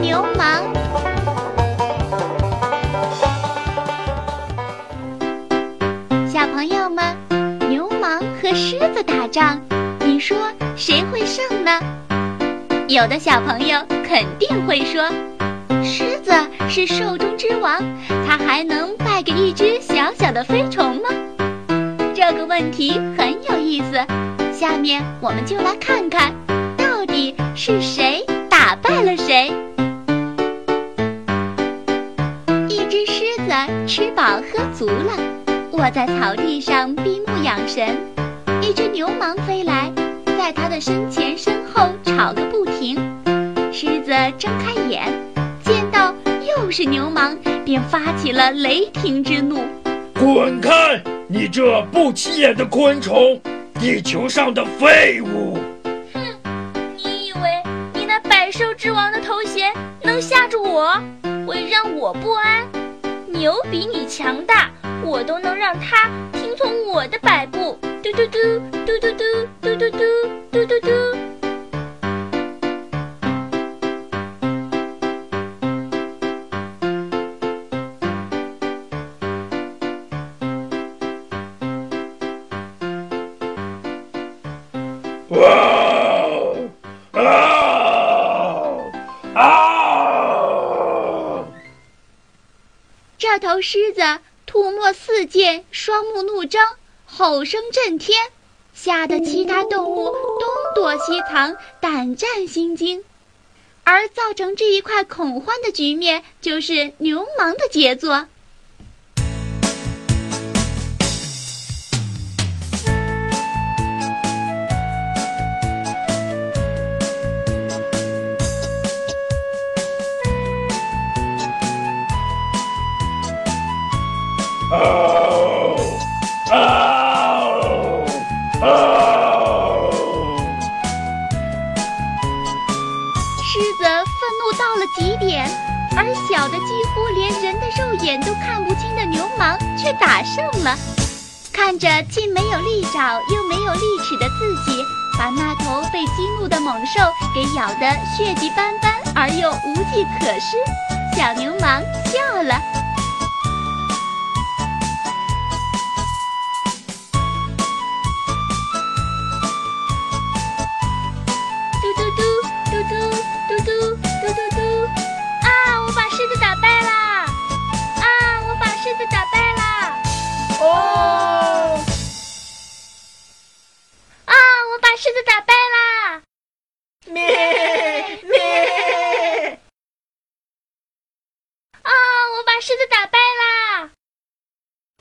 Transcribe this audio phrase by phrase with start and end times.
[0.00, 0.62] 牛虻。
[6.28, 7.16] 小朋友们，
[7.68, 9.60] 牛虻和狮子打仗，
[10.00, 10.36] 你说
[10.76, 11.80] 谁会胜呢？
[12.88, 15.08] 有的小朋友肯定会说，
[15.82, 16.32] 狮子
[16.68, 17.82] 是兽中之王，
[18.26, 21.08] 它还能败给一只小小的飞虫吗？
[22.14, 24.04] 这个问题很有意思，
[24.52, 26.34] 下面我们就来看看，
[26.76, 29.52] 到底是谁打败了谁。
[34.84, 35.16] 足了，
[35.72, 37.96] 卧在草地上闭目养神。
[38.60, 39.90] 一只牛虻飞来，
[40.36, 42.94] 在它的身前身后吵个不停。
[43.72, 45.10] 狮子睁开眼，
[45.64, 46.14] 见到
[46.46, 47.34] 又是牛虻，
[47.64, 49.64] 便发起了雷霆之怒
[50.20, 51.02] ：“滚开！
[51.28, 53.40] 你这不起眼的昆虫，
[53.80, 55.56] 地球上的废物！”
[56.12, 56.20] 哼，
[56.94, 57.40] 你以为
[57.94, 59.72] 你那百兽之王的头衔
[60.02, 60.92] 能吓住我，
[61.46, 62.68] 会让我不安？
[63.26, 64.70] 牛比你强大，
[65.04, 67.78] 我都能让它听从我的摆布。
[68.02, 68.38] 嘟嘟嘟，
[68.86, 69.24] 嘟嘟嘟，
[69.60, 69.98] 嘟嘟嘟，
[70.50, 70.88] 嘟嘟嘟。
[85.28, 85.48] 哇！
[87.12, 87.22] 啊！
[89.34, 89.42] 啊！
[93.18, 94.00] 这头狮子
[94.54, 96.64] 吐沫四溅，双目怒睁，
[97.06, 98.30] 吼声震天，
[98.72, 103.02] 吓得其他动物东躲西藏，胆战心惊。
[103.82, 108.28] 而造成这一块恐慌的局面，就是牛虻的杰作。
[133.46, 135.48] 狮子愤怒到了极点，
[135.96, 140.76] 而小的几乎连人的肉眼都看不清的牛虻却打胜了。
[141.52, 144.82] 看着既没有利爪又没有利齿的自己，
[145.16, 147.00] 把那头被激怒的猛兽
[147.32, 150.56] 给咬得血迹斑斑而又无计可施，
[151.16, 152.33] 小牛虻笑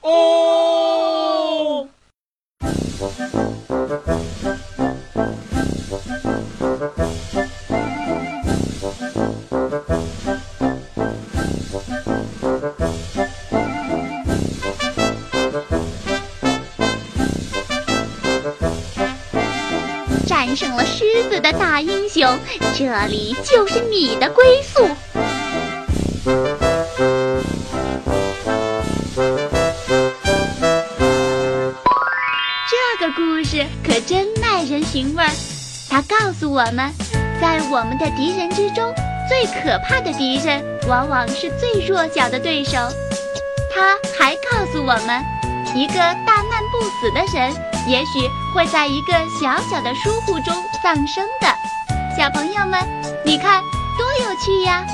[0.04, 1.88] 哦！
[20.28, 22.38] 战胜了狮子的大英雄，
[22.76, 24.86] 这里就是你的归宿。
[33.04, 35.30] 个故事可真耐人寻味儿。
[35.90, 36.90] 它告诉我们，
[37.42, 38.94] 在我们的敌人之中，
[39.28, 42.72] 最可怕的敌人往往是最弱小的对手。
[43.76, 45.22] 它还告诉我们，
[45.76, 47.54] 一个大难不死的人，
[47.90, 48.26] 也许
[48.56, 51.48] 会在一个小小的疏忽中丧生的。
[52.18, 52.80] 小朋友们，
[53.26, 53.62] 你看
[53.98, 54.86] 多有趣呀！